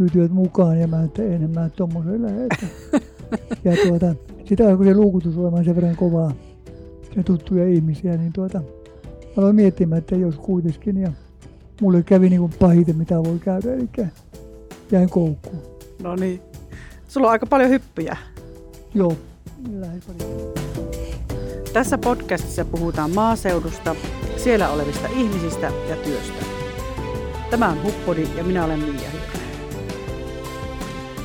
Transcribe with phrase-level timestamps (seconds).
[0.00, 2.44] pyytyivät mukaan ja mä että en mä tommoseen lähde.
[2.44, 2.66] Että.
[3.64, 6.32] ja tuota, sitä alkoi se luukutus olemaan sen verran kovaa
[7.16, 8.62] ja tuttuja ihmisiä, niin tuota,
[9.36, 11.12] aloin miettimään, että jos kuitenkin ja
[11.80, 13.88] mulle kävi niin kuin pahiten mitä voi käydä, eli
[14.92, 15.62] jäin koukkuun.
[16.02, 16.40] No niin.
[17.08, 18.16] Sulla on aika paljon hyppyjä.
[18.94, 19.16] Joo,
[19.72, 20.52] lähes paljon.
[21.72, 23.96] Tässä podcastissa puhutaan maaseudusta,
[24.36, 26.44] siellä olevista ihmisistä ja työstä.
[27.50, 29.39] Tämä on Huppodi ja minä olen Miia Hykkänen.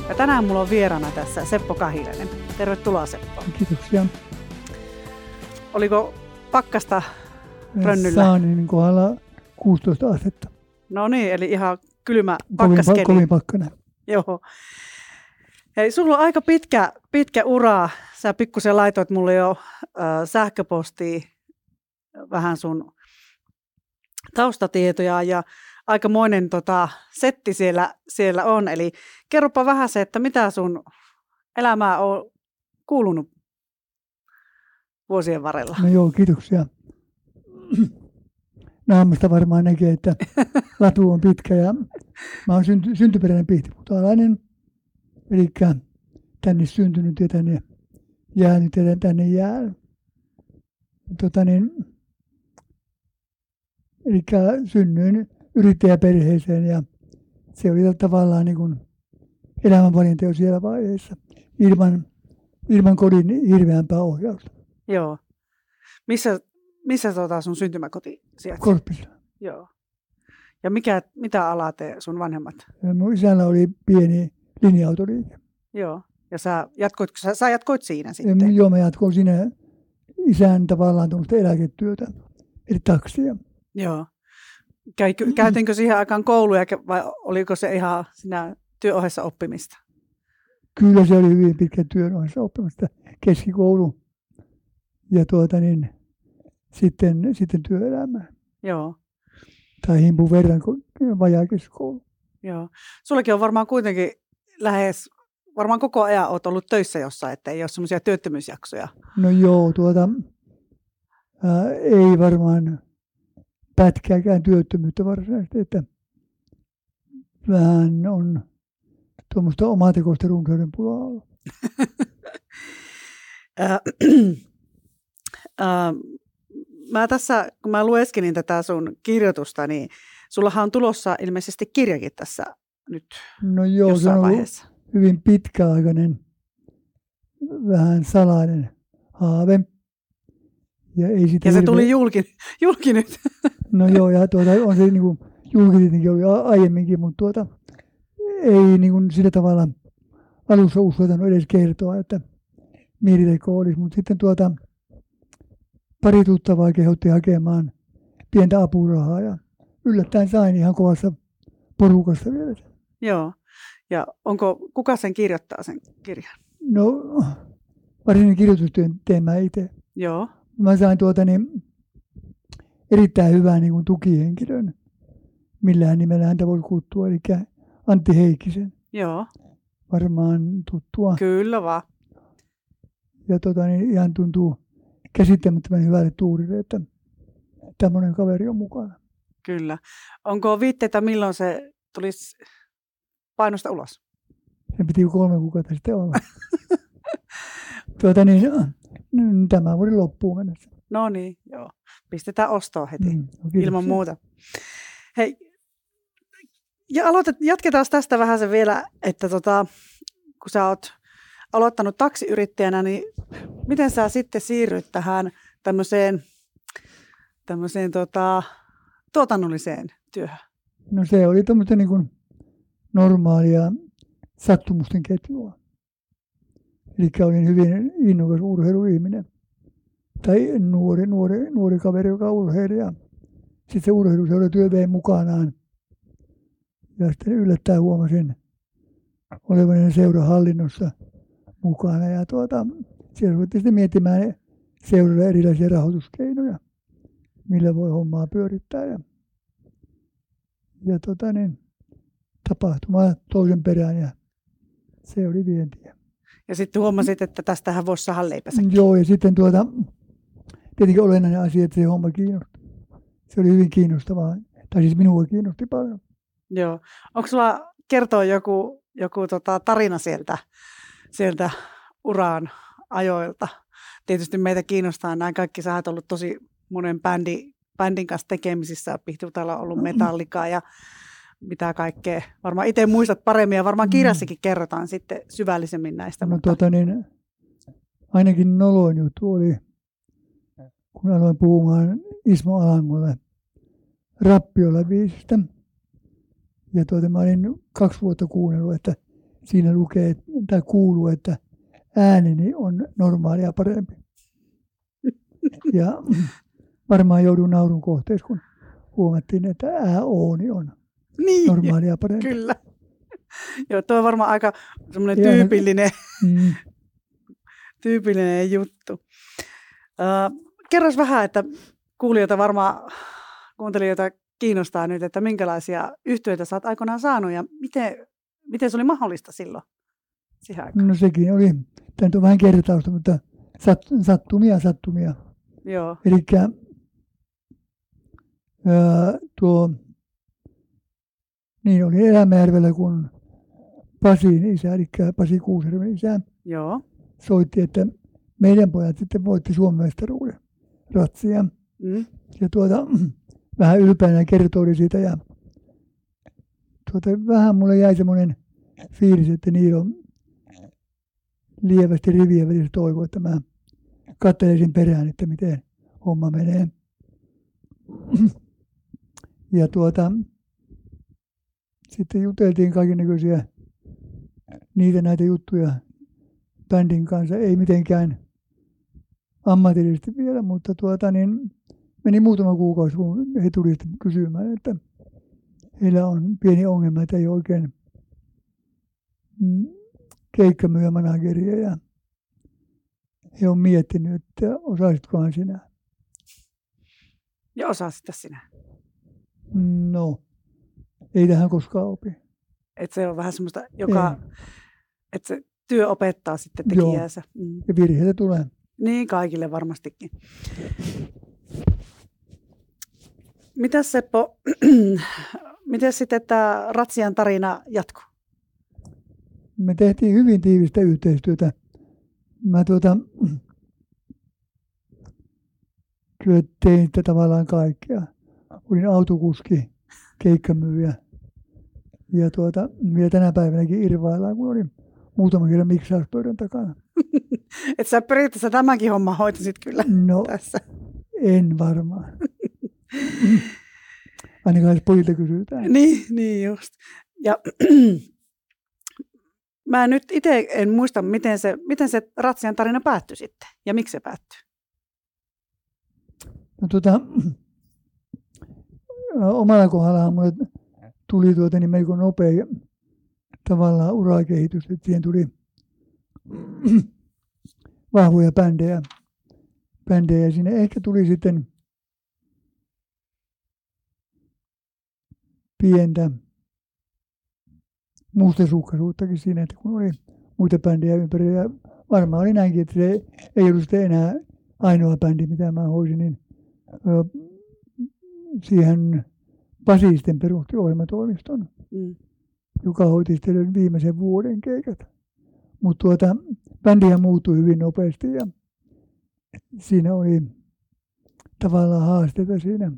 [0.08, 2.28] Ja tänään mulla on vieraana tässä Seppo Kahilainen.
[2.58, 3.44] Tervetuloa Seppo.
[3.58, 4.06] Kiitoksia.
[5.74, 6.14] Oliko
[6.50, 7.02] pakkasta
[7.84, 8.22] rönnyllä?
[8.24, 9.16] Saanin kohdalla
[9.56, 10.48] 16 astetta.
[10.88, 12.98] No niin, eli ihan kylmä pakkaskeli.
[12.98, 13.70] pa- kovin pakkanen.
[14.06, 14.40] Joo.
[15.76, 17.88] Hei, sulla on aika pitkä, pitkä ura.
[18.14, 21.22] Sä pikkusen laitoit mulle jo äh, sähköpostiin
[22.30, 22.92] vähän sun
[24.34, 25.42] taustatietoja ja
[25.86, 26.88] aikamoinen tota,
[27.20, 28.68] setti siellä, siellä on.
[28.68, 28.92] Eli
[29.28, 30.82] kerropa vähän se, että mitä sun
[31.58, 32.30] elämää on
[32.86, 33.30] kuulunut
[35.08, 35.76] vuosien varrella.
[35.82, 36.66] No joo, kiitoksia.
[38.86, 40.16] Naamasta varmaan näkee, että
[40.80, 41.74] latu on pitkä ja
[42.46, 44.38] mä oon synty, syntyperäinen pihtiputaalainen.
[45.30, 45.50] Eli
[46.44, 47.62] tänne syntynyt ja tänne
[48.36, 49.78] jäänyt ja tänne jäänyt.
[51.20, 51.70] Tota niin,
[54.06, 54.24] eli
[54.64, 56.82] synnyin yrittäjäperheeseen ja
[57.54, 58.76] se oli tavallaan niin kuin
[59.64, 61.16] elämänvalinta jo siellä vaiheessa
[61.58, 62.06] ilman,
[62.68, 64.50] ilman kodin hirveämpää ohjausta.
[64.88, 65.18] Joo.
[66.08, 66.40] Missä,
[66.86, 68.64] missä tota sun syntymäkoti sijaitsee?
[68.64, 69.08] Korpissa.
[69.40, 69.68] Joo.
[70.62, 72.54] Ja mikä, mitä alaa te sun vanhemmat?
[72.82, 74.32] Ja Mun isällä oli pieni
[74.62, 75.38] linja-autoliike.
[75.74, 76.02] Joo.
[76.30, 78.38] Ja sä jatkoit, sä, sä jatkoit siinä Ja sitten?
[78.42, 79.50] mun- Joo, mä jatkoin siinä
[80.26, 82.06] isän tavallaan tuommoista eläketyötä,
[82.68, 83.36] eli taksia.
[83.74, 84.06] Joo.
[84.96, 89.76] Käykö, käytiinkö siihen aikaan kouluja vai oliko se ihan siinä työohessa oppimista?
[90.74, 92.86] Kyllä se oli hyvin pitkä työn ohessa oppimista,
[93.20, 94.00] keskikoulu
[95.10, 95.90] ja tuota niin,
[96.72, 98.24] sitten, sitten työelämä.
[98.62, 98.94] Joo.
[99.86, 100.60] Tai himpun verran
[101.18, 102.02] vajaa keskikoulu.
[102.42, 102.68] Joo.
[103.04, 104.10] Sullakin on varmaan kuitenkin
[104.60, 105.10] lähes,
[105.56, 108.88] varmaan koko ajan olet ollut töissä jossain, että ei ole semmoisia työttömyysjaksoja.
[109.16, 110.08] No joo, tuota,
[111.44, 112.78] ää, ei varmaan
[113.76, 115.82] pätkääkään työttömyyttä varsinaisesti, että
[117.48, 118.44] vähän on
[119.34, 121.24] tuommoista omatekoista runsauden pulaa ollut.
[126.92, 129.88] Mä tässä, kun mä lueskelin tätä sun kirjoitusta, niin
[130.30, 132.44] sullahan on tulossa ilmeisesti kirjakin tässä
[132.90, 133.06] nyt
[133.42, 134.66] No joo, se on vaiheessa.
[134.94, 136.20] hyvin pitkäaikainen,
[137.68, 138.70] vähän salainen
[139.12, 139.60] haave.
[140.96, 142.24] Ja, ei sitä Ja se tuli julki,
[142.60, 143.18] julki nyt.
[143.72, 145.18] No joo, ja tuota, on se niin kuin,
[145.54, 147.46] julki tietenkin oli aiemminkin, mutta tuota,
[148.42, 149.68] ei niin kuin sillä tavalla
[150.48, 152.20] alussa uskaltanut edes kertoa, että
[153.00, 153.78] mieliteko olisi.
[153.78, 154.50] Mutta sitten tuota,
[156.02, 157.72] pari tuttavaa kehotti hakemaan
[158.30, 159.38] pientä apurahaa ja
[159.84, 161.12] yllättäen sain ihan kovassa
[161.78, 162.54] porukassa vielä.
[163.00, 163.32] Joo.
[163.90, 166.34] Ja onko, kuka sen kirjoittaa sen kirjan?
[166.60, 166.92] No,
[168.06, 169.70] varsinainen kirjoitustyön teen mä itse.
[169.96, 170.28] Joo.
[170.58, 171.62] Mä sain tuota niin,
[172.90, 174.74] erittäin hyvää niin kuin tukihenkilön,
[175.62, 177.18] millään nimellä häntä voi kutsua, eli
[177.86, 179.26] Antti Heikkisen, Joo.
[179.92, 181.16] varmaan tuttua.
[181.18, 181.82] Kyllä vaan.
[183.28, 184.56] Ja tota, niin ihan tuntuu
[185.12, 186.80] käsittämättömän hyvälle tuurille, että
[187.78, 188.94] tämmöinen kaveri on mukana.
[189.42, 189.78] Kyllä.
[190.24, 192.36] Onko viitteitä, milloin se tulisi
[193.36, 194.02] painosta ulos?
[194.76, 196.16] Se piti kolme kuukautta sitten olla.
[198.00, 198.42] tuota, niin,
[199.16, 200.70] mm, tämä vuoden loppuun mennessä.
[200.90, 201.70] No niin, joo.
[202.10, 203.04] Pistetään ostoon heti.
[203.04, 203.60] Mm, no kiitoksia.
[203.62, 204.16] ilman muuta.
[205.16, 205.36] Hei,
[206.90, 209.66] ja aloitet, jatketaan tästä vähän se vielä, että tota,
[210.42, 210.92] kun sä oot
[211.52, 213.02] aloittanut taksiyrittäjänä, niin
[213.66, 215.30] miten sä sitten siirryt tähän
[215.62, 216.24] tämmöiseen,
[217.46, 218.42] tämmöiseen tota,
[219.12, 220.38] tuotannolliseen työhön?
[220.90, 222.10] No se oli tämmöistä niin
[222.92, 223.72] normaalia
[224.36, 225.52] sattumusten ketjua.
[226.98, 229.26] Eli olin hyvin innokas urheiluihminen.
[230.26, 232.76] Tai nuori, nuori, nuori kaveri, joka urheili.
[232.76, 232.92] Ja
[233.58, 235.52] sitten se urheiluseuratyö vei mukanaan.
[236.98, 238.36] Ja sitten yllättäen huomasin
[239.48, 240.90] olevani seurahallinnossa
[241.62, 242.04] mukana.
[242.04, 242.66] Ja tuota,
[243.14, 244.34] siellä ruvettiin sitten miettimään
[244.84, 246.58] seuralla erilaisia rahoituskeinoja,
[247.48, 248.84] millä voi hommaa pyörittää.
[248.84, 248.98] Ja
[250.86, 251.58] ja tota niin,
[252.48, 254.08] tapahtuma toisen perään ja
[255.04, 255.96] se oli vientiä.
[256.48, 258.62] Ja sitten huomasit, että tästähän voisi saada leipänsä.
[258.70, 259.66] Joo, ja sitten tuota,
[260.76, 262.58] tietenkin olennainen asia, että se homma kiinnosti.
[263.28, 264.36] Se oli hyvin kiinnostavaa,
[264.74, 266.00] tai siis minua kiinnosti paljon.
[266.50, 266.80] Joo.
[267.14, 270.38] Onko sulla kertoa joku, joku tota, tarina sieltä,
[271.10, 271.50] sieltä
[272.04, 272.50] uraan
[272.90, 273.48] ajoilta.
[274.06, 275.62] Tietysti meitä kiinnostaa nämä kaikki.
[275.62, 276.38] Sä oot ollut tosi
[276.68, 278.98] monen bändi, bändin kanssa tekemisissä.
[279.04, 280.62] Pihtutalla on ollut metallikaa ja
[281.40, 282.22] mitä kaikkea.
[282.44, 286.26] Varmaan itse muistat paremmin ja varmaan kirjassakin kerrotaan sitten syvällisemmin näistä.
[286.26, 286.50] No mutta...
[286.50, 287.06] tuota niin,
[288.12, 289.56] ainakin noloin juttu oli,
[290.92, 293.16] kun aloin puhumaan Ismo Alangolle
[294.20, 295.38] rappiolla biisistä.
[296.74, 298.94] Ja tuota, mä olin kaksi vuotta kuunnellut, että
[299.44, 300.16] siinä lukee
[300.50, 301.36] tai kuuluu, että
[301.96, 303.94] ääneni on normaalia parempi.
[305.72, 306.02] Ja
[306.88, 308.40] varmaan joudun naurun kohteeksi, kun
[308.96, 310.72] huomattiin, että ääooni on
[311.18, 312.28] niin, normaalia parempi.
[312.28, 312.54] Kyllä.
[313.70, 314.52] Joo, tuo on varmaan aika
[314.92, 315.90] semmoinen tyypillinen,
[316.22, 316.54] mm.
[317.82, 318.92] tyypillinen juttu.
[318.92, 321.44] Uh, kerros vähän, että
[321.98, 322.92] kuulijoita varmaan,
[323.56, 328.06] kuuntelijoita kiinnostaa nyt, että minkälaisia yhtiöitä sä oot aikoinaan saanut ja miten,
[328.46, 329.64] miten se oli mahdollista silloin?
[330.74, 331.50] No sekin oli,
[331.96, 333.18] tämä on vähän kertausta, mutta
[333.58, 335.14] sat, sattumia, sattumia.
[335.64, 335.96] Joo.
[336.04, 336.24] Eli
[339.40, 339.70] tuo,
[341.66, 343.10] niin oli Elämäjärvellä, kun
[344.02, 346.80] Pasin isä, eli Pasi Kuuserven isä, Joo.
[347.22, 347.86] soitti, että
[348.40, 350.40] meidän pojat sitten voitti Suomen mestaruuden
[350.90, 351.42] ratsia.
[351.82, 352.06] Mm.
[352.40, 352.86] Ja tuota,
[353.58, 355.18] vähän ylpeänä kertoi siitä ja
[356.92, 358.36] tuota, vähän mulle jäi semmoinen
[358.92, 359.94] fiilis, että niillä on
[361.62, 363.40] lievästi rivien välissä toivo, että mä
[364.18, 365.62] katselisin perään, että miten
[366.06, 366.68] homma menee.
[369.52, 370.12] Ja tuota,
[371.96, 373.44] sitten juteltiin kaikenlaisia
[374.74, 375.72] niitä näitä juttuja
[376.68, 378.18] bändin kanssa, ei mitenkään
[379.46, 381.50] ammatillisesti vielä, mutta tuota, niin
[382.04, 384.76] meni muutama kuukausi, kun he tulivat kysymään, että
[385.80, 387.74] heillä on pieni ongelma, että ei oikein
[389.40, 389.66] mm,
[390.36, 391.76] keikkamyyjämanageria ja
[393.40, 395.58] he on miettinyt, että osaisitkohan sinä.
[397.56, 398.40] Ja osasitko sinä?
[399.90, 400.22] No,
[401.16, 402.12] ei tähän koskaan opi.
[402.76, 404.16] Että se on vähän semmoista, joka,
[405.12, 407.22] että se työ opettaa sitten tekijäänsä.
[407.34, 407.62] Mm.
[407.68, 408.46] Ja virheitä tulee.
[408.78, 410.10] Niin, kaikille varmastikin.
[413.56, 414.38] Mitäs Seppo,
[415.72, 418.04] miten sitten tämä Ratsian tarina jatkuu?
[419.58, 421.52] Me tehtiin hyvin tiivistä yhteistyötä.
[422.44, 422.96] Mä tuota,
[426.24, 428.02] kyllä tein tavallaan kaikkea.
[428.70, 429.70] Olin autokuski,
[430.18, 430.94] keikkamyyjä.
[432.16, 434.70] Ja tuota, vielä tänä päivänäkin irvaillaan, kun olin
[435.16, 436.74] muutama kerran miksauspöydän takana.
[437.78, 440.58] Et sä periaatteessa tämänkin homma hoitisit kyllä no, tässä.
[441.22, 442.18] en varmaan.
[444.44, 445.72] Ainakaan jos pojilta kysytään.
[445.72, 446.74] Niin, niin just.
[447.24, 447.38] Ja
[449.70, 453.92] mä nyt itse en muista, miten se, miten se Ratsian tarina päättyi sitten ja miksi
[453.92, 454.38] se päättyi.
[456.62, 457.00] No tuota,
[459.42, 460.32] omalla kohdallaan mulle
[461.10, 462.46] tuli tuota niin melko nopea
[463.48, 465.26] tavallaan urakehitys, että siihen tuli
[467.92, 468.82] vahvoja bändejä,
[469.88, 470.50] bändejä sinne.
[470.50, 471.46] Ehkä tuli sitten
[475.62, 476.10] pientä
[478.12, 479.90] mustasukkaisuuttakin siinä, että kun oli
[480.36, 481.50] muita bändejä ympärillä.
[481.90, 483.04] Varmaan oli näinkin, että se
[483.36, 484.14] ei ollut sitten enää
[484.58, 486.18] ainoa bändi, mitä mä hoisin, niin
[488.42, 489.04] siihen
[489.66, 491.96] Pasi sitten perusti ohjelmatoimiston, mm.
[492.64, 494.78] joka hoiti sitten viimeisen vuoden keikat.
[495.60, 496.16] Mutta tuota,
[496.62, 498.26] bändiä muuttui hyvin nopeasti ja
[499.58, 500.22] siinä oli
[501.38, 502.72] tavallaan haasteita siinä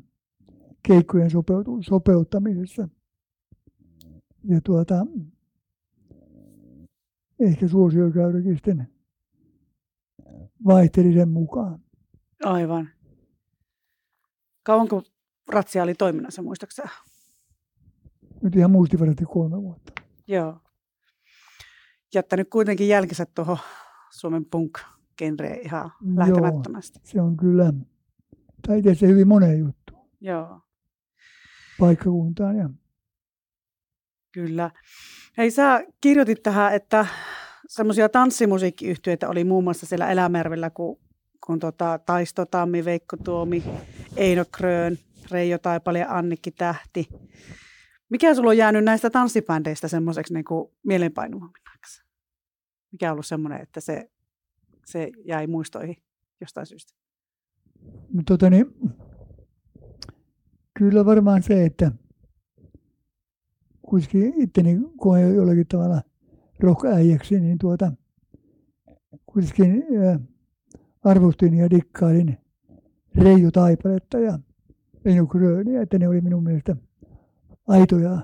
[0.83, 2.89] keikkojen sopeutu, sopeuttamisessa.
[4.43, 5.05] Ja tuota,
[7.39, 8.87] ehkä suosiokäyräkin sitten
[10.65, 11.79] vaihteli sen mukaan.
[12.43, 12.89] Aivan.
[14.63, 15.03] Kauanko
[15.49, 16.89] ratsia oli toiminnassa, muistaakseni?
[18.41, 19.93] Nyt ihan muistivarasti kolme vuotta.
[20.27, 20.61] Joo.
[22.13, 23.57] Jättänyt kuitenkin jälkensä tuohon
[24.11, 26.99] Suomen punk-genreen ihan lähtemättömästi.
[26.99, 27.73] Joo, se on kyllä,
[28.67, 29.93] tai se hyvin moneen juttu.
[30.21, 30.61] Joo.
[31.79, 32.69] Paikkakuntaan ja
[34.31, 34.71] Kyllä.
[35.37, 37.05] Hei, sä kirjoitit tähän, että
[37.67, 40.99] semmoisia tanssimusiikkiyhtiöitä oli muun muassa siellä Elämervellä, kun,
[41.45, 43.63] kun tota, Taisto Tammi, Veikko Tuomi,
[44.17, 44.97] Eino Krön,
[45.31, 47.09] Reijo Taipale ja Annikki Tähti.
[48.09, 50.45] Mikä sulla on jäänyt näistä tanssibändeistä semmoiseksi niin
[50.83, 52.03] mielenpainuvammaksi?
[52.91, 54.11] Mikä on ollut semmoinen, että se,
[54.85, 55.95] se jäi muistoihin
[56.41, 56.93] jostain syystä?
[58.13, 58.65] No, tota niin,
[60.77, 61.91] kyllä varmaan se, että
[63.81, 66.01] kuitenkin itteni koen jollakin tavalla
[66.59, 67.91] rock-äijäksi, niin tuota,
[69.25, 69.83] kuitenkin
[71.03, 72.37] arvostin ja dikkailin
[73.15, 74.39] Reijo Taipaletta ja
[75.05, 76.75] Eino Gröniä, että ne oli minun mielestä
[77.67, 78.19] aitoja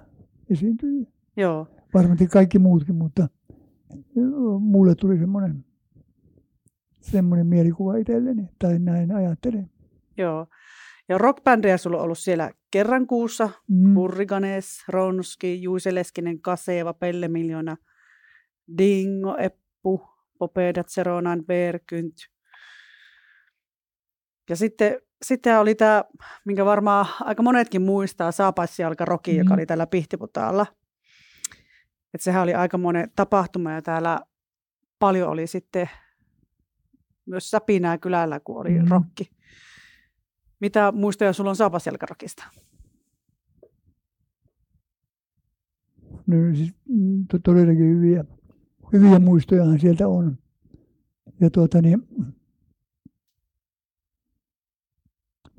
[0.50, 1.08] esiintyjiä.
[1.38, 1.68] Joo.
[1.94, 3.28] Varmasti kaikki muutkin, mutta
[4.60, 5.66] mulle tuli semmoinen,
[7.02, 9.70] semmoinen mielikuva itselleni, tai näin ajattelen.
[10.18, 10.48] Joo.
[11.10, 13.50] Ja rockbändejä sulla on ollut siellä kerran kuussa.
[13.68, 13.96] Mm.
[13.96, 17.78] Hurriganes, Ronski, Juise Leskinen, Kaseva, Pelle Miljona,
[18.78, 22.16] Dingo, Eppu, Popedat, Seronan, Berkynt.
[24.50, 26.04] Ja sitten, sitten oli tämä,
[26.46, 29.38] minkä varmaan aika monetkin muistaa, Saapaisjalka Roki, mm.
[29.38, 30.66] joka oli täällä Pihtiputaalla.
[32.14, 34.20] Et sehän oli aika monen tapahtuma ja täällä
[35.00, 35.90] paljon oli sitten
[37.26, 38.88] myös säpinää kylällä, kun oli mm.
[38.88, 39.30] rokki.
[40.60, 42.44] Mitä muistoja sulla on Saapasjalkarokista?
[46.28, 48.26] No siis mm, todellakin hyviä,
[48.94, 50.38] hyviä muistojahan sieltä on.
[51.40, 52.08] Ja tuota niin,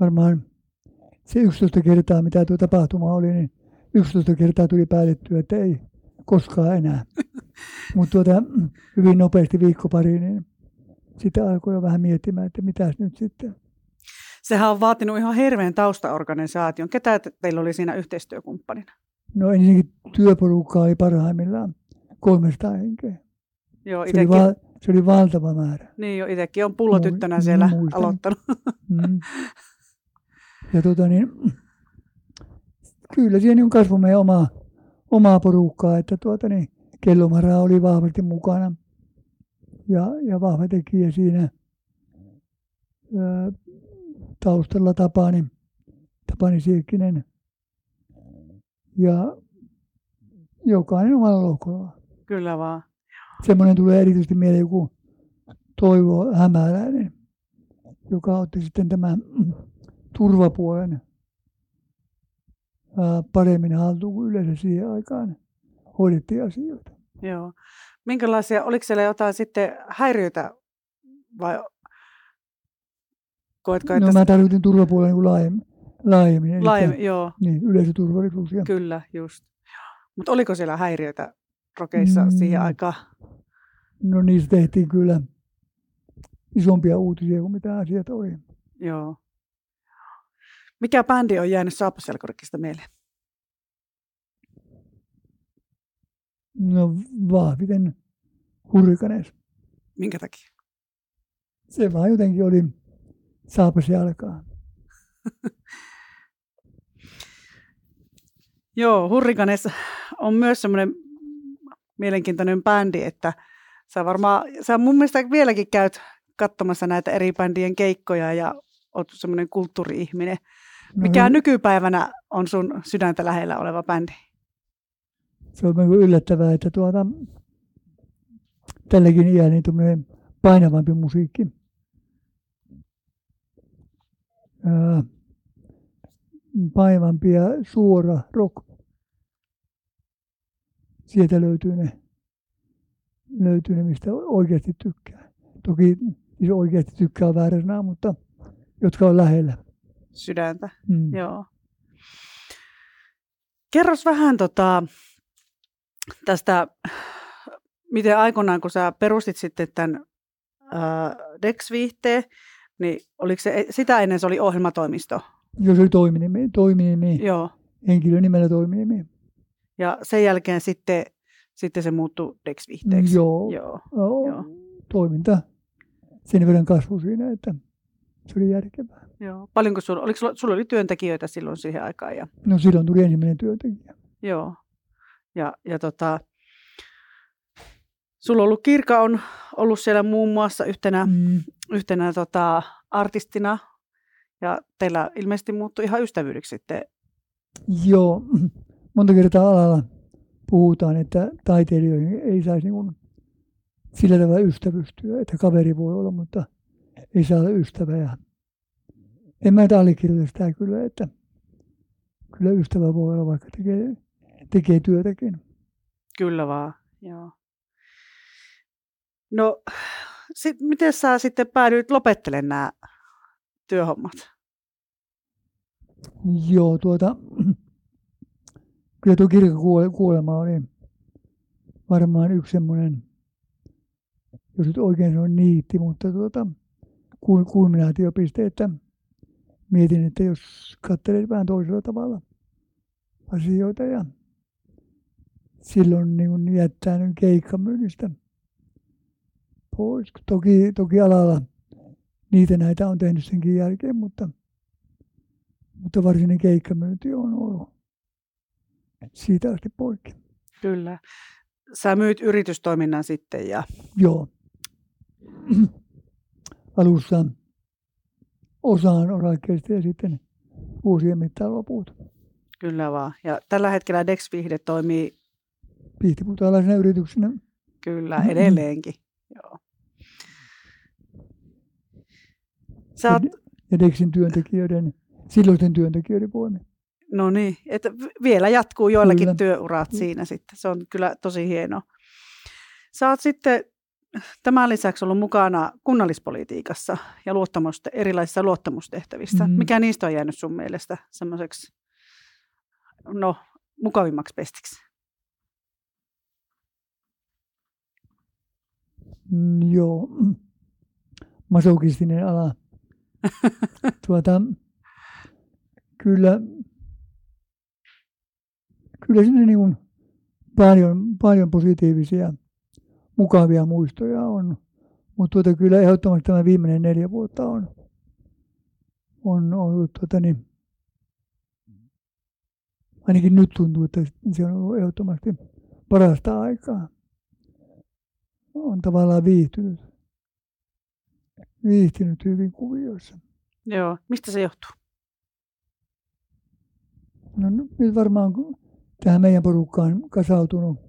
[0.01, 0.43] varmaan
[1.25, 3.51] se 11 kertaa, mitä tuo tapahtuma oli, niin
[3.95, 5.81] 11 kertaa tuli päätettyä, että ei
[6.25, 7.05] koskaan enää.
[7.95, 8.43] Mutta tuota,
[8.97, 10.47] hyvin nopeasti viikko pari, niin
[11.19, 13.57] sitä alkoi jo vähän miettimään, että mitäs nyt sitten.
[14.43, 16.89] Sehän on vaatinut ihan hirveän taustaorganisaation.
[16.89, 18.93] Ketä teillä oli siinä yhteistyökumppanina?
[19.35, 21.75] No ensinnäkin työporukkaa oli parhaimmillaan
[22.21, 23.17] 300 henkeä.
[23.85, 25.87] Joo, se, oli va- se oli valtava määrä.
[25.97, 28.03] Niin jo, itsekin on pullotyttönä siellä Muistan.
[28.03, 28.39] aloittanut.
[28.89, 29.21] Mm.
[30.73, 31.33] Ja tota niin,
[33.15, 34.49] kyllä siinä on kasvu meidän omaa,
[35.11, 36.69] omaa porukkaa, että tuota niin,
[37.01, 38.73] Kellomara oli vahvasti mukana
[39.89, 41.49] ja, ja vahva tekijä siinä.
[43.19, 43.53] Ää,
[44.45, 45.45] taustalla Tapani,
[46.27, 47.25] Tapani Siekkinen
[48.99, 49.37] ja
[50.65, 51.89] jokainen omalla lohkolla.
[52.27, 52.83] Kyllä vaan.
[53.47, 54.91] Semmoinen tulee erityisesti mieleen joku
[55.81, 57.13] Toivo Hämäläinen,
[58.11, 59.23] joka otti sitten tämän
[60.19, 61.03] turvapuolen
[63.33, 65.37] paremmin haltuun kuin yleensä siihen aikaan
[65.99, 66.91] hoidettiin asioita.
[67.23, 67.53] Joo.
[68.05, 70.55] Minkälaisia, oliko siellä jotain sitten häiriöitä
[71.39, 71.59] vai
[73.67, 74.07] Koetko, että...
[74.07, 75.67] No mä tarkoitin turvapuolen niin laajemmin.
[76.05, 77.33] Laajemmin, laajemmin joo.
[77.41, 78.53] Niin, yleisöturvallisuus.
[78.53, 78.63] Ja...
[78.67, 79.45] Kyllä, just.
[80.17, 81.35] Mutta oliko siellä häiriöitä
[81.81, 82.31] rokeissa mm.
[82.31, 82.95] siihen aikaan?
[84.03, 85.21] No niistä tehtiin kyllä
[86.55, 88.39] isompia uutisia kuin mitä asiat oli.
[88.81, 89.17] Joo.
[90.81, 92.89] Mikä bändi on jäänyt Saappaselkorikista mieleen?
[96.59, 96.95] No
[97.31, 97.97] vahviten
[98.73, 99.33] hurrikanees.
[99.99, 100.49] Minkä takia?
[101.69, 102.63] Se vaan jotenkin oli
[103.47, 104.45] saapas jalkaan.
[108.77, 109.69] Joo, Hurrikanes
[110.19, 110.95] on myös semmoinen
[111.99, 113.33] mielenkiintoinen bändi, että
[113.87, 116.01] sä varmaan, sä mun mielestä vieläkin käyt
[116.37, 118.55] katsomassa näitä eri bändien keikkoja ja
[118.95, 120.37] oot semmoinen kulttuuri-ihminen.
[120.95, 124.13] Mikä no, nykypäivänä on sun sydäntä lähellä oleva bändi?
[125.53, 127.07] Se on niin yllättävää, että tuota,
[128.89, 130.07] tälläkin iällä niin
[130.43, 131.47] painavampi musiikki
[136.75, 138.57] paivampi ja suora rock.
[141.07, 141.93] Sieltä löytyy ne,
[143.39, 145.33] löytyy ne, mistä oikeasti tykkää.
[145.63, 145.99] Toki
[146.39, 148.15] siis oikeasti tykkää väärä mutta
[148.81, 149.66] jotka on lähellä.
[150.17, 151.15] Sydäntä, mm.
[151.15, 151.45] joo.
[153.71, 154.83] Kerros vähän tota,
[156.25, 156.69] tästä,
[157.93, 160.05] miten aikoinaan, kun sä perustit sitten tämän
[160.75, 162.25] äh, Dex-viihteen,
[162.79, 165.21] niin oliko se, sitä ennen se oli ohjelmatoimisto?
[165.59, 167.25] Joo, se oli toiminimi, toiminimi.
[167.25, 167.51] Joo.
[167.89, 169.05] Henkilönimellä toiminimi.
[169.79, 171.05] Ja sen jälkeen sitten,
[171.55, 173.15] sitten se muuttui Dex-vihteeksi.
[173.15, 173.51] Joo.
[173.51, 173.81] Joo.
[173.93, 174.29] Joo.
[174.29, 174.45] Joo.
[174.93, 175.39] Toiminta
[176.25, 177.55] sen verran kasvoi siinä, että
[178.27, 179.06] se oli järkevää.
[179.21, 179.49] Joo.
[179.55, 182.17] Paljonko sulla, oliko sulla, sulla oli työntekijöitä silloin siihen aikaan?
[182.17, 182.27] Ja...
[182.47, 183.95] No silloin tuli ensimmäinen työntekijä.
[184.23, 184.55] Joo.
[185.35, 186.21] Ja, ja tota,
[188.19, 189.21] sulla on ollut Kirka on
[189.57, 191.43] ollut siellä muun muassa yhtenä, mm.
[191.73, 193.59] yhtenä tota, artistina
[194.41, 196.83] ja teillä ilmeisesti muuttui ihan ystävyydeksi sitten.
[197.85, 198.23] Joo,
[198.97, 199.83] monta kertaa alalla
[200.51, 202.97] puhutaan, että taiteilijoihin ei saisi niin
[203.95, 206.45] sillä tavalla ystävystyä, että kaveri voi olla, mutta
[207.15, 207.97] ei saa olla ystävä.
[207.97, 208.17] Ja
[209.45, 211.09] en mä allekirjoita sitä kyllä, että
[212.39, 213.97] kyllä ystävä voi olla, vaikka tekee,
[214.51, 215.37] tekee työtäkin.
[216.19, 217.31] Kyllä vaan, joo.
[219.31, 219.63] No,
[220.35, 222.73] sit, miten sä sitten päädyit lopettelemaan nämä
[223.67, 224.13] työhommat?
[226.49, 227.17] Joo, tuota,
[229.03, 230.61] kyllä tuo kirkkokuolema oli
[231.91, 233.03] varmaan yksi semmoinen,
[234.59, 236.47] jos nyt oikein se on niitti, mutta tuota,
[237.53, 238.71] kulminaatiopiste, että
[239.71, 240.41] mietin, että jos
[240.81, 242.21] katselee vähän toisella tavalla
[243.29, 244.05] asioita ja
[245.63, 248.11] silloin niin jättänyt keikkamyynnistä
[249.77, 250.13] pois.
[250.27, 251.43] Toki, toki alalla
[252.31, 254.29] niitä näitä on tehnyt senkin jälkeen, mutta,
[255.75, 257.77] mutta varsinainen keikkamyynti on ollut
[259.13, 260.15] siitä asti poikki.
[260.63, 260.99] Kyllä.
[261.73, 263.63] Sä myyt yritystoiminnan sitten ja...
[263.97, 264.29] Joo.
[266.77, 267.25] Alussa
[268.67, 270.21] osaan osakkeista ja sitten
[270.85, 271.95] vuosien mittaan loput.
[272.59, 273.15] Kyllä vaan.
[273.25, 275.19] Ja tällä hetkellä Dex Vihde toimii...
[276.01, 277.31] Pihtiputaalaisena yrityksenä.
[277.85, 278.95] Kyllä, edelleenkin.
[279.35, 279.59] Joo.
[282.95, 283.23] Sä oot...
[283.71, 284.95] Ja Dexin työntekijöiden,
[285.29, 286.67] silloisten työntekijöiden voimin.
[287.13, 287.93] No niin, että
[288.23, 289.35] vielä jatkuu joillakin kyllä.
[289.35, 290.59] työurat siinä sitten.
[290.59, 291.83] Se on kyllä tosi hieno.
[292.93, 293.65] Sä oot sitten
[294.43, 296.97] tämän lisäksi ollut mukana kunnallispolitiikassa
[297.27, 299.47] ja luottamuste, erilaisissa luottamustehtävissä.
[299.47, 299.53] Mm.
[299.53, 301.75] Mikä niistä on jäänyt sun mielestä semmoiseksi
[303.09, 303.37] no,
[303.83, 304.87] mukavimmaksi pestiksi?
[309.31, 310.09] Mm, joo,
[311.49, 312.55] masokistinen ala.
[314.07, 314.43] tuota,
[315.99, 316.41] kyllä,
[319.07, 319.77] kyllä sinne niin kuin
[320.57, 322.33] paljon, paljon positiivisia,
[323.17, 324.57] mukavia muistoja on.
[325.17, 327.69] Mutta tuota, kyllä ehdottomasti tämä viimeinen neljä vuotta on,
[329.25, 330.47] on ollut tuota, niin,
[333.09, 335.35] ainakin nyt tuntuu, että se on ollut ehdottomasti
[335.89, 336.89] parasta aikaa.
[338.55, 339.81] On tavallaan viihtynyt,
[341.65, 343.19] viihtynyt hyvin kuvioissa.
[343.67, 344.71] Joo, mistä se johtuu?
[347.37, 348.33] No nyt varmaan
[349.05, 350.86] tähän meidän porukkaan kasautunut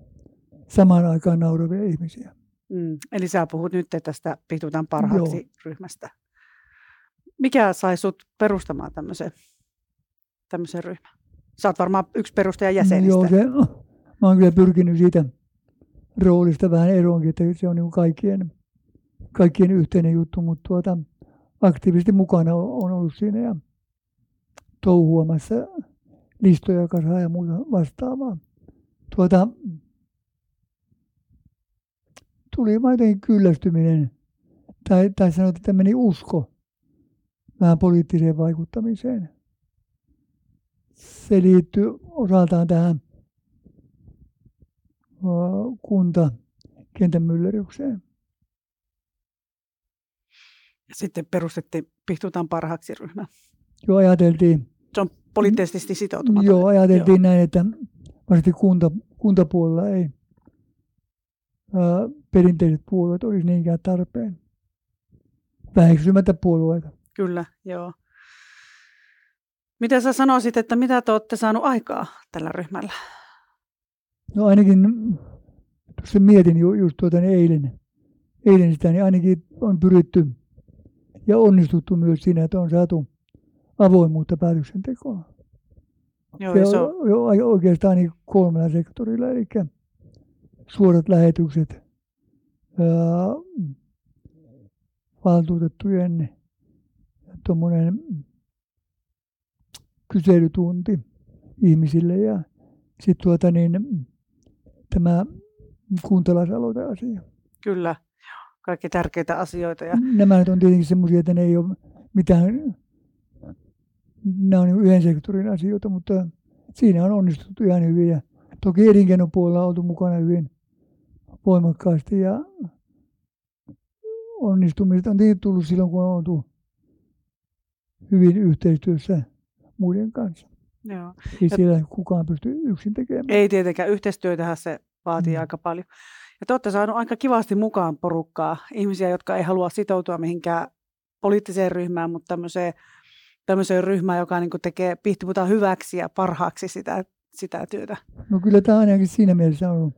[0.67, 2.35] samaan aikaan nauravia ihmisiä.
[2.69, 5.45] Mm, eli sä puhut nyt tästä Pihtutan parhaaksi Joo.
[5.65, 6.09] ryhmästä.
[7.37, 9.31] Mikä sai sut perustamaan tämmöisen,
[10.49, 11.17] tämmöisen ryhmän?
[11.59, 13.09] Sä oot varmaan yksi perustajan jäsenistä.
[13.09, 13.45] Joo, se,
[14.21, 15.25] mä oon kyllä pyrkinyt siitä
[16.17, 18.51] roolista vähän eroonkin, että se on niin kaikkien,
[19.31, 20.97] kaikkien yhteinen juttu, mutta tuota,
[21.61, 23.55] aktiivisesti mukana on ollut siinä ja
[24.83, 25.55] touhuamassa
[26.41, 28.37] listoja kasaa ja muuta vastaavaa.
[29.15, 29.47] Tuota,
[32.57, 34.11] tuli vain jotenkin kyllästyminen,
[34.89, 36.51] tai, tai sanotaan, että meni usko
[37.61, 39.29] vähän poliittiseen vaikuttamiseen.
[40.93, 43.01] Se liittyy osaltaan tähän
[45.81, 46.31] kunta.
[50.89, 53.25] Ja sitten perustettiin Pihtutaan parhaaksi ryhmä.
[53.87, 54.69] Joo, ajateltiin.
[54.95, 56.45] Se on poliittisesti sitoutumaton.
[56.45, 57.17] Joo, ajateltiin Joo.
[57.17, 57.65] näin, että
[58.29, 60.09] varsinkin kunta, kuntapuolella ei
[62.31, 64.39] perinteiset puolueet olisi niinkään tarpeen.
[65.75, 66.89] Väheksymättä puolueita.
[67.13, 67.93] Kyllä, joo.
[69.79, 72.91] Mitä sä sanoisit, että mitä te olette saanut aikaa tällä ryhmällä?
[74.35, 74.89] No ainakin,
[75.95, 77.79] tuossa mietin ju, just tuota niin eilen,
[78.45, 80.27] eilen sitä, niin ainakin on pyritty
[81.27, 83.07] ja onnistuttu myös siinä, että on saatu
[83.79, 85.25] avoimuutta päätöksentekoon.
[86.39, 87.09] Joo, ja se on...
[87.09, 89.45] jo, oikeastaan niin kolmella sektorilla, eli
[90.67, 91.83] suorat lähetykset,
[92.79, 92.87] ää,
[95.25, 96.29] valtuutettujen
[97.45, 97.99] tuommoinen
[100.13, 100.99] kyselytunti
[101.61, 102.39] ihmisille ja
[102.99, 104.07] sitten tuota niin,
[104.93, 105.25] tämä
[106.01, 107.21] kuuntelaisaloiteasia.
[107.63, 107.95] Kyllä,
[108.61, 109.85] kaikki tärkeitä asioita.
[109.85, 109.95] Ja...
[110.15, 111.75] Nämä nyt on tietenkin semmoisia, että ne ei ole
[112.13, 112.75] mitään,
[114.25, 116.27] nämä on yhden sektorin asioita, mutta
[116.73, 118.07] siinä on onnistuttu ihan hyvin.
[118.07, 118.21] Ja
[118.61, 120.49] toki elinkeinopuolella on oltu mukana hyvin
[121.47, 122.39] voimakkaasti ja
[124.41, 126.45] onnistumista on tietenkin tullut silloin, kun on oltu
[128.11, 129.21] hyvin yhteistyössä
[129.77, 130.47] muiden kanssa.
[130.83, 131.13] Joo.
[131.41, 133.25] Ei ja siellä kukaan pysty yksin tekemään.
[133.29, 133.89] Ei tietenkään.
[133.89, 135.39] Yhteistyötähän se vaatii mm.
[135.39, 135.85] aika paljon.
[136.39, 138.57] Ja te olette saaneet aika kivasti mukaan porukkaa.
[138.73, 140.67] Ihmisiä, jotka ei halua sitoutua mihinkään
[141.21, 142.73] poliittiseen ryhmään, mutta tämmöiseen,
[143.45, 147.97] tämmöiseen ryhmään, joka niin tekee pihtiputaan hyväksi ja parhaaksi sitä, sitä työtä.
[148.29, 149.93] No kyllä tämä ainakin siinä mielessä on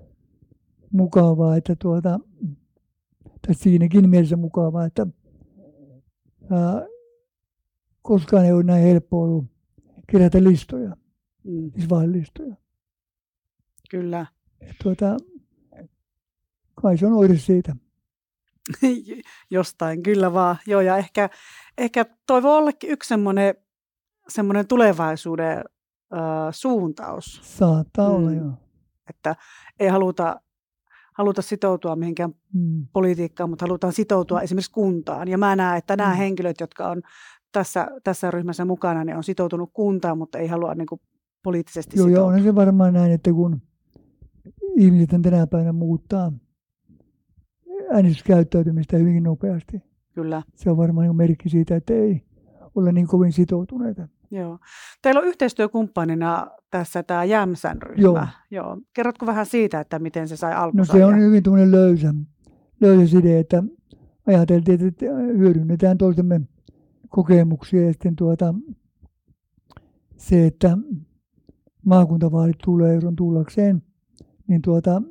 [0.91, 2.19] mukavaa, että tuota,
[3.47, 5.07] tai siinäkin mielessä mukavaa, että
[6.51, 6.85] ää,
[8.01, 9.45] koskaan ei ole näin helppo ollut
[10.11, 10.95] kerätä listoja,
[11.43, 11.71] mm.
[11.71, 12.55] siis vain listoja.
[13.89, 14.25] Kyllä.
[14.61, 15.17] Et tuota,
[16.81, 17.75] kai se on oire siitä.
[19.51, 20.57] Jostain, kyllä vaan.
[20.67, 21.29] Joo, ja ehkä,
[21.77, 23.55] ehkä toivo ollekin yksi semmoinen,
[24.27, 25.57] semmoinen tulevaisuuden
[26.13, 26.17] ö,
[26.51, 28.15] suuntaus, Saattaa Mm.
[28.15, 28.51] olla, joo.
[29.09, 29.35] että
[29.79, 30.41] ei haluta,
[31.19, 32.87] haluta sitoutua mihinkään Mm.
[32.93, 35.27] politiikkaan, mutta halutaan sitoutua esimerkiksi kuntaan.
[35.27, 36.17] Ja mä näen, että nämä Mm.
[36.17, 37.01] henkilöt, jotka on
[37.51, 41.01] tässä, tässä ryhmässä mukana, ne on sitoutunut kuntaan, mutta ei halua niin kuin
[41.43, 42.27] poliittisesti Joo, ja sitoutua.
[42.27, 43.61] onhan se varmaan näin, että kun
[44.77, 46.31] ihmiset tänä päivänä muuttaa
[47.93, 49.81] äänestyskäyttäytymistä hyvinkin nopeasti,
[50.13, 52.21] Kyllä, se on varmaan niin merkki siitä, että ei
[52.75, 54.07] olla niin kovin sitoutuneita.
[54.31, 54.59] Joo.
[55.01, 58.03] Teillä on yhteistyökumppanina tässä tämä Jämsän ryhmä.
[58.03, 58.27] Joo.
[58.51, 58.77] joo.
[58.93, 60.93] Kerrotko vähän siitä, että miten se sai No alkunsa?
[60.93, 62.13] se on hyvin tuommoinen löysä,
[62.81, 63.63] löysä side, että
[64.27, 65.05] ajateltiin, että
[65.37, 66.41] hyödynnetään toistemme
[67.09, 68.53] kokemuksia ja sitten tuota,
[70.17, 70.77] se, että
[71.85, 73.81] maakuntavaalit tulee, jos on tullakseen,
[74.47, 75.01] niin tuota,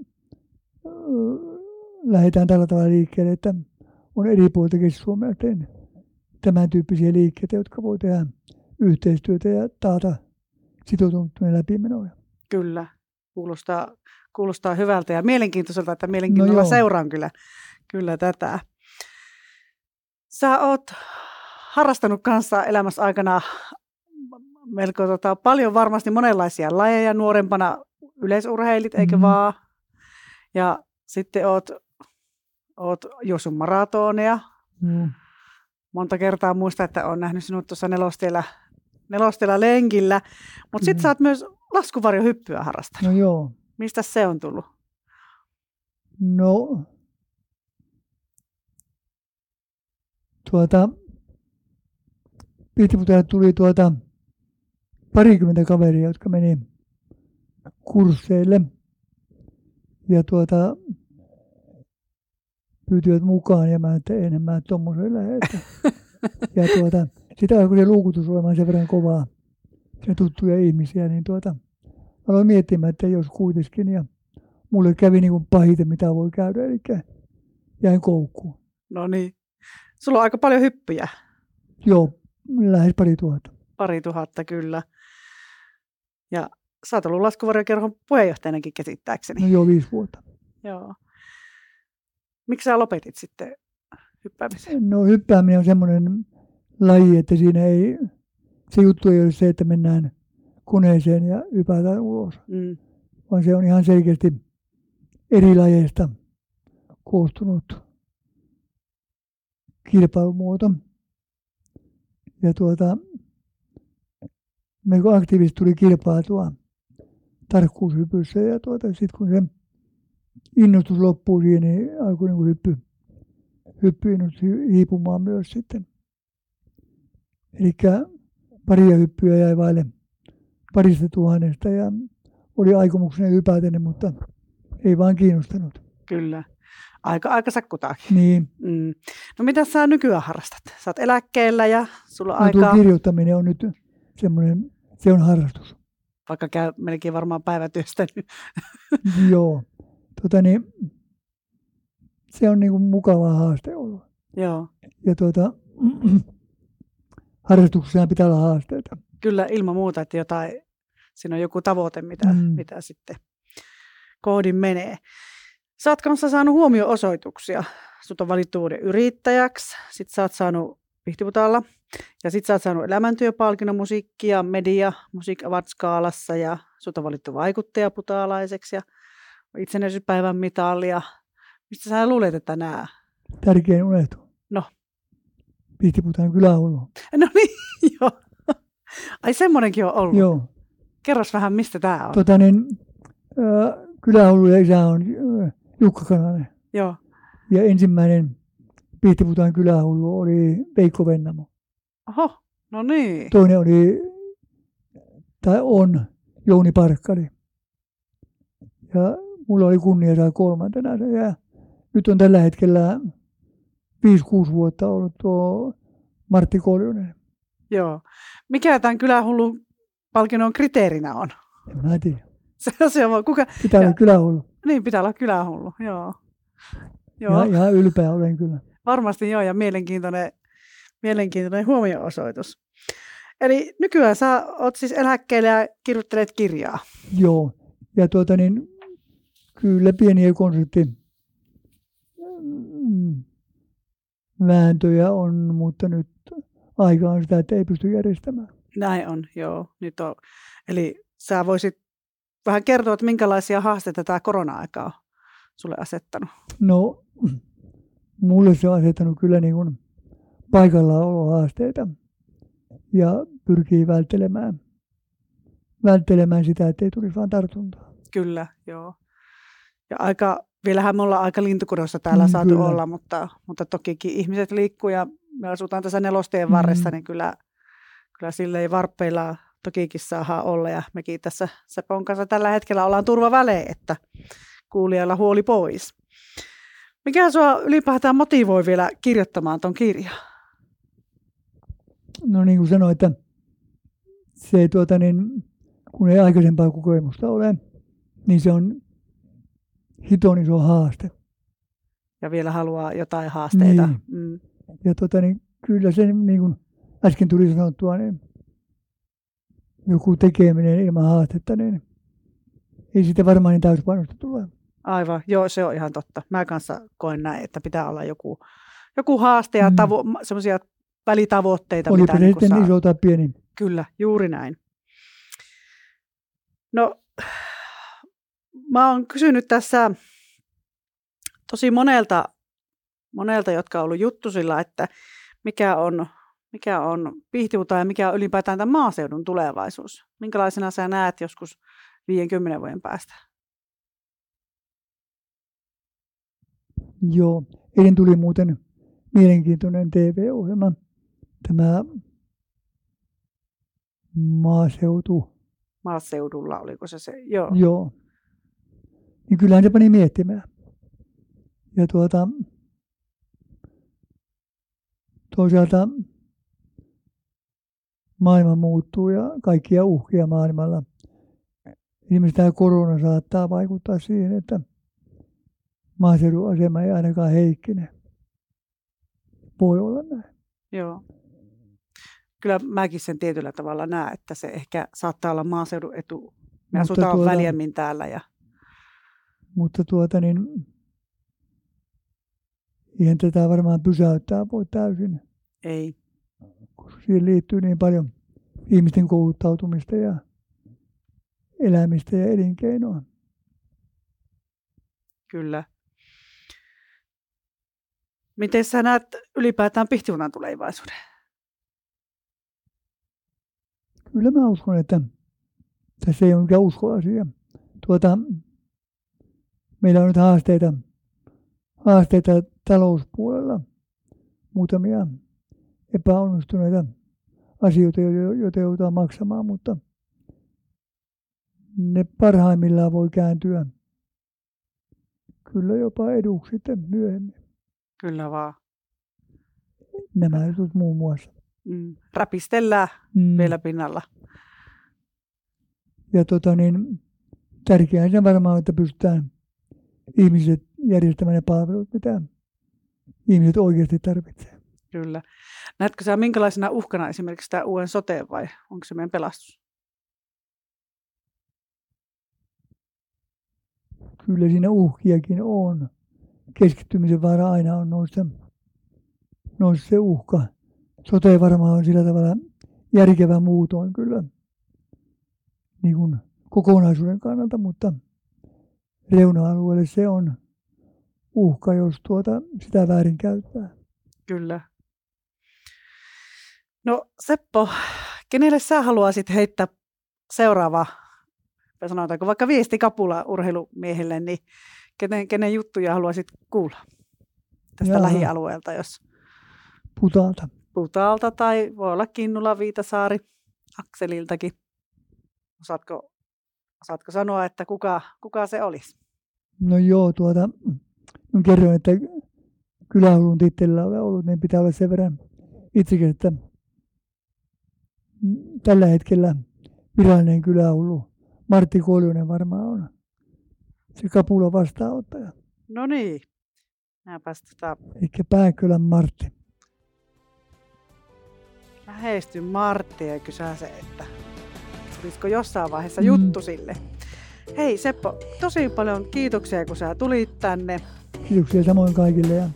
[2.04, 3.54] lähdetään tällä tavalla liikkeelle, että
[4.16, 5.33] on eri puolilta Keski-Suomea
[6.40, 8.26] tämän tyyppisiä liikkeitä, jotka voi tehdä
[8.80, 10.14] yhteistyötä ja taata
[10.86, 12.10] sitoutumisen läpimenoja.
[12.48, 12.86] Kyllä,
[13.34, 13.88] kuulostaa,
[14.32, 16.68] kuulostaa hyvältä ja mielenkiintoiselta, että mielenkiinnolla joo.
[16.68, 17.30] seuraan kyllä,
[17.90, 18.58] kyllä tätä.
[20.28, 20.82] Sä oot
[21.70, 23.40] harrastanut kanssa elämässä aikana
[24.66, 27.78] melko tota, paljon varmasti monenlaisia lajeja nuorempana
[28.22, 29.22] yleisurheilit, eikö Mhm.
[29.22, 29.52] vaan?
[30.54, 31.70] Ja sitten oot,
[32.76, 34.38] oot juossut maratoneja.
[34.82, 35.08] Joo.
[35.92, 38.42] Monta kertaa muista, että on nähnyt sinut tuossa nelostiellä,
[39.09, 40.21] nelostiellä lenkillä.
[40.73, 41.03] Mutta sitten Mhm.
[41.03, 43.12] sä oot myös laskuvarjohyppyä harrastanut.
[43.14, 43.53] No joo.
[43.79, 44.64] Mistä se on tullut?
[46.21, 46.83] No,
[50.51, 50.88] tuota,
[52.75, 53.92] Pihtiputajalle tuli tuota
[55.14, 56.59] parikymmentä kaveria, jotka meni
[57.85, 58.61] kursseille
[60.09, 60.77] ja tuota,
[62.90, 65.35] pyysivät mukaan ja mä että en mä tuommoiseen lähde.
[65.37, 65.59] että-
[66.57, 67.07] Ja tuota,
[67.38, 69.27] sitä alkoi se luukutus olemaan sen verran kovaa,
[70.07, 71.55] se tuttuja ihmisiä, niin tuota,
[72.29, 74.05] aloin miettimään, että jos kuitenkin ja
[74.70, 76.81] mulle kävi niin kuin pahiten, mitä voi käydä, eli
[77.83, 78.59] jäin koukkuun.
[78.90, 79.35] No niin.
[80.01, 81.09] Sulla on aika paljon hyppyjä.
[81.87, 82.20] Joo,
[82.61, 83.51] lähes pari tuhatta.
[83.77, 84.83] Pari tuhatta kyllä.
[86.31, 86.51] Ja
[86.90, 89.40] sä oot ollut laskuvarjokerhon puheenjohtajanakin käsittääkseni.
[89.40, 90.22] No joo, viisi vuotta.
[90.64, 90.94] Joo.
[92.46, 93.57] Miksi sä lopetit sitten
[94.24, 94.90] hyppäämisen?
[94.90, 96.27] No hyppääminen on semmoinen
[96.80, 97.98] laji, että siinä ei,
[98.70, 100.12] se juttu ei ole se, että mennään
[100.64, 102.76] koneeseen ja hypätään ulos, Mm.
[103.30, 104.32] vaan se on ihan selkeästi
[105.30, 106.08] eri lajeista
[107.04, 107.64] koostunut
[109.90, 110.70] kilpailumuoto.
[112.42, 112.96] Ja tuota,
[114.84, 116.52] me kun aktiivisesti tuli kilpailtua
[117.48, 119.42] tarkkuushypyssä ja tuota, sitten kun se
[120.56, 122.76] innostus loppui siihen, niin alkoi niin hyppy,
[124.42, 125.86] hi- hiipumaan myös sitten.
[127.61, 127.73] Eli
[128.66, 129.87] paria hyppyä jäi vaille
[130.75, 131.92] parista tuhannesta ja
[132.57, 134.12] oli aikomuksena hypätä mutta
[134.85, 135.83] ei vaan kiinnostanut.
[136.07, 136.44] Kyllä.
[137.03, 138.16] Aika, aika sakkutaakin.
[138.16, 138.94] Niin, Mm.
[139.38, 140.61] No mitä sä nykyään harrastat?
[140.79, 143.66] Sä oot eläkkeellä ja sulla on no aikaa, kirjoittaminen on nyt
[144.16, 145.77] semmoinen, se on harrastus.
[146.29, 148.07] vaikka käy melkein varmaan päivätyöstä.
[148.16, 148.27] niin
[149.31, 149.62] Joo.
[150.23, 150.73] Tota niin,
[152.31, 154.03] se on niin kuin mukava haaste ollut.
[154.37, 154.68] Joo.
[155.07, 155.53] Ja tuota,
[157.48, 158.96] harrastuksessa pitää olla haasteita.
[159.20, 160.62] Kyllä ilman muuta, että jotain,
[161.14, 162.34] siinä on joku tavoite, mitä, Mm.
[162.38, 163.16] mitä sitten
[164.20, 164.96] koodin menee.
[165.82, 167.64] Sä oot kanssa saanut huomio-osoituksia.
[168.06, 171.62] Sut on valittu vuoden yrittäjäksi, sit sä oot saanut Pihtiputaalla,
[172.24, 175.76] ja sit sä oot saanut elämäntyöpalkinnon musiikki ja media Music Awards
[176.40, 178.82] ja sut on valittu vaikuttajaputaalaiseksi, ja
[179.58, 181.02] itsenäisyyspäivän mitalia.
[181.70, 182.87] Mistä sä luulet, että nämä?
[183.44, 184.16] Tärkein unohtu.
[184.50, 184.62] No.
[185.78, 186.80] Pihtiputaan kylähullu.
[187.16, 187.48] No niin,
[188.00, 188.10] joo.
[189.22, 190.16] Ai semmonenkin on ollut.
[190.16, 190.42] Joo.
[191.02, 192.14] Kerros vähän, mistä tämä on.
[192.14, 192.66] Tota niin,
[193.38, 195.02] äh, kylähullu ja isä on
[195.42, 196.48] äh, Jukka Kananen.
[196.72, 196.94] Joo.
[197.50, 198.36] Ja ensimmäinen
[199.00, 201.46] Pihtiputaan kylähullu oli Veikko Vennamo.
[202.08, 202.38] Oho,
[202.70, 203.30] no niin.
[203.30, 204.02] Toinen oli,
[205.44, 206.06] tai on,
[206.46, 207.30] Jouni Parkkari.
[208.94, 209.16] Ja
[209.48, 211.08] mulla oli kunnia saada kolmantena se.
[211.08, 211.34] Ja
[211.94, 213.00] nyt on tällä hetkellä
[214.06, 215.72] 5-6 vuotta ollut tuo
[216.28, 217.14] Martti Koljonen.
[217.70, 218.00] Joo.
[218.48, 219.61] Mikä tämän kylähullun
[220.12, 221.28] palkinnon kriteerinä on?
[221.70, 222.18] En mä tiedä.
[222.58, 224.44] Se, se on, kuka, Pitää olla kylähullu.
[224.66, 226.14] niin pitää olla kylähullu, joo.
[227.20, 228.58] Joo, Ja, ihan ylpeä olen kyllä.
[228.87, 230.32] varmasti joo, ja mielenkiintoinen,
[231.02, 232.58] mielenkiintoinen huomio-osoitus.
[233.40, 236.78] Eli nykyään sä oot siis eläkkeellä ja kirjoittelet kirjaa.
[237.18, 237.52] Joo.
[237.96, 238.68] Ja tuota niin,
[239.61, 242.67] kyllä pieniä konsertti mm,
[244.46, 246.09] vääntöjä on, mutta nyt
[246.79, 248.48] aika on sitä, että ei pysty järjestämään.
[248.77, 249.70] Näin on, joo.
[249.81, 250.14] Nyt on.
[250.68, 251.79] Eli sä voisit
[252.46, 254.92] vähän kertoa, että minkälaisia haasteita tämä korona-aika on
[255.57, 256.29] sulle asettanut?
[256.61, 257.05] No,
[258.20, 259.79] mulle se on asettanut kyllä niin kuin
[260.51, 261.88] paikallaolohaasteita
[262.92, 263.12] ja
[263.44, 264.61] pyrkii välttelemään,
[265.85, 267.92] välttelemään sitä, ettei tulisi vaan tartuntaa.
[268.12, 268.94] Kyllä, joo.
[269.90, 272.64] Ja aika, vielähän me ollaan aika lintukudossa täällä mm, saatu kyllä.
[272.64, 275.07] olla, mutta, mutta tokikin ihmiset liikkuu ja
[275.40, 276.92] me asutaan tässä nelosteen varressa, mm.
[276.92, 277.35] niin kyllä,
[278.18, 280.71] kyllä silleen varppeilla tokikin saa olla.
[280.71, 283.97] Ja mekin tässä Sepon kanssa tällä hetkellä ollaan turvavälein, että
[284.73, 285.94] kuulijalla huoli pois.
[287.05, 290.14] Mikä sinua ylipäätään motivoi vielä kirjoittamaan tuon kirjan?
[292.27, 293.11] No niin kuin sanoin, että
[294.35, 295.44] se tuota niin,
[295.92, 297.55] kun ei aikaisempaa kokemusta ole,
[298.27, 298.83] niin se on
[300.11, 301.11] hiton iso haaste.
[302.22, 303.87] Ja vielä haluaa jotain haasteita.
[303.87, 304.02] Niin.
[304.08, 304.40] Mm.
[304.84, 306.56] Ja tuota niin, kyllä se niin kuin
[307.04, 308.20] äsken tuli sanottua, niin
[309.87, 311.82] joku tekeminen ilman haastetta, niin
[312.94, 314.48] ei siitä varmaan niin täyspainosta tule.
[314.84, 316.22] Aivan, joo, se on ihan totta.
[316.30, 318.38] Mä kanssa koen näin, että pitää olla joku,
[318.96, 319.76] joku haaste ja mm.
[319.76, 320.58] tavo- semmoisia
[321.06, 321.90] välitavoitteita.
[321.90, 323.34] Oli mitä niin sitten iso tai pieni.
[323.58, 324.56] Kyllä, juuri näin.
[326.72, 326.94] No,
[328.70, 329.90] mä oon kysynyt tässä
[331.50, 332.24] tosi monelta,
[333.14, 334.88] monelta jotka on ollut juttusilla, että
[335.44, 336.07] mikä on,
[336.52, 340.04] mikä on Pihtivuta ja mikä on ylipäätään tämän maaseudun tulevaisuus.
[340.20, 341.59] Minkälaisena sä näet joskus
[342.09, 343.14] 50 vuoden päästä?
[347.11, 347.42] Joo,
[347.78, 348.59] eilen tuli muuten
[349.14, 350.72] mielenkiintoinen TV-ohjelma,
[351.48, 351.85] tämä
[354.14, 355.38] maaseutu.
[355.85, 357.12] Maaseudulla, oliko se se?
[357.26, 357.50] Joo.
[357.54, 357.92] Joo.
[359.30, 360.42] Niin kyllähän se pani miettimään.
[361.76, 362.28] Ja tuota,
[365.36, 365.88] toisaalta
[368.20, 370.82] maailma muuttuu ja kaikkia uhkia maailmalla.
[372.02, 374.60] Esimerkiksi tämä korona saattaa vaikuttaa siihen, että
[375.98, 377.88] maaseudun asema ei ainakaan heikkene.
[379.60, 380.34] Voi olla näin.
[380.72, 381.02] Joo.
[382.42, 386.34] Kyllä mäkin sen tietyllä tavalla näen, että se ehkä saattaa olla maaseudun etu.
[386.72, 388.06] Me mutta asutaan tuota, väljemmin täällä.
[388.06, 388.20] Ja...
[389.59, 390.66] Mutta tuota niin,
[393.01, 395.21] eihän tätä varmaan pysäyttää voi täysin.
[395.64, 395.97] Ei.
[396.77, 398.12] Koska siihen liittyy niin paljon
[398.71, 400.14] ihmisten kouluttautumista ja
[401.61, 403.03] elämistä ja elinkeinoa.
[405.31, 405.64] Kyllä.
[408.37, 410.97] Miten sä näet ylipäätään Pihtivunan tulevaisuuden?
[414.12, 415.01] Kyllä mä uskon, että
[416.07, 417.27] tässä ei ole mikään uskoasia.
[417.87, 418.18] Tuota,
[419.80, 420.72] meillä on nyt haasteita,
[421.76, 422.32] haasteita
[422.68, 423.60] talouspuolella,
[424.54, 425.06] muutamia
[425.94, 426.84] epäonnistuneita
[427.62, 428.00] asioita,
[428.40, 429.76] joita joudutaan maksamaan, mutta
[431.76, 433.66] ne parhaimmillaan voi kääntyä
[435.52, 437.34] kyllä jopa eduksi sitten myöhemmin.
[438.00, 438.54] Kyllä vaan.
[440.14, 441.30] Nämä jutut muun muassa.
[441.64, 441.96] Mm.
[442.14, 443.38] Räpistellään mm.
[443.38, 444.02] vielä pinnalla.
[446.12, 447.00] Ja tota niin,
[447.64, 449.32] tärkeää se varmaan, että pystytään
[450.16, 452.21] ihmiset järjestämään ne palvelut, mitä
[453.29, 454.59] ihmiset oikeasti tarvitsevat.
[454.90, 455.23] Kyllä.
[455.79, 459.61] Näetkö sä minkälaisena uhkana esimerkiksi tämä uuden sote vai onko se meidän pelastus?
[464.25, 465.88] Kyllä siinä uhkiakin on
[466.55, 468.27] keskittymisen vaara aina on nousta,
[469.59, 470.42] nousta se uhka.
[471.05, 472.37] Sote varmaan on sillä tavalla
[472.92, 474.25] järkevä muutoin kyllä
[475.83, 476.16] niin kuin
[476.51, 477.92] kokonaisuuden kannalta, mutta
[479.12, 480.35] reuna-alueelle se on
[481.35, 482.31] uhka, jos tuota,
[482.62, 483.71] sitä väärin käyttää.
[484.27, 484.61] Kyllä.
[486.85, 487.68] No Seppo,
[488.31, 489.68] kenelle sä haluaisit heittää
[490.33, 490.87] seuraava,
[491.87, 494.38] sanotaanko vaikka viesti kapula urheilumiehille, niin
[494.99, 496.77] kenen, kenen juttuja haluaisit kuulla
[497.77, 498.03] tästä Jaa.
[498.03, 499.01] lähialueelta, jos...
[500.01, 500.49] Putaalta.
[500.75, 503.18] Putaalta tai voi olla Kinnula, Viitasaari,
[503.79, 504.53] Akseliltakin.
[505.61, 506.11] Osaatko,
[506.82, 508.96] osaatko sanoa, että kuka, kuka se olisi?
[509.60, 510.48] No joo, tuota,
[511.44, 511.90] kerroin, että
[512.88, 515.18] kylähulun tittelillä on ollut, niin pitää olla sen verran
[515.74, 516.32] itsekin, että
[518.62, 519.34] tällä hetkellä
[519.98, 521.02] virallinen kylähullu
[521.48, 522.88] Martti Koljonen varmaan on
[523.94, 525.32] se kapula vastaanottaja.
[525.68, 526.20] No niin.
[527.04, 527.76] Näinpäs tota...
[527.94, 529.32] Eli Pääkölän Martti.
[531.86, 534.04] Lähesty Martti ja kysää se, että
[535.00, 536.06] tulisiko jossain vaiheessa mm.
[536.06, 536.76] juttu sille.
[537.56, 540.80] Hei Seppo, tosi paljon kiitoksia kun sä tulit tänne.
[541.28, 542.48] Kiitoksia samoin kaikille ja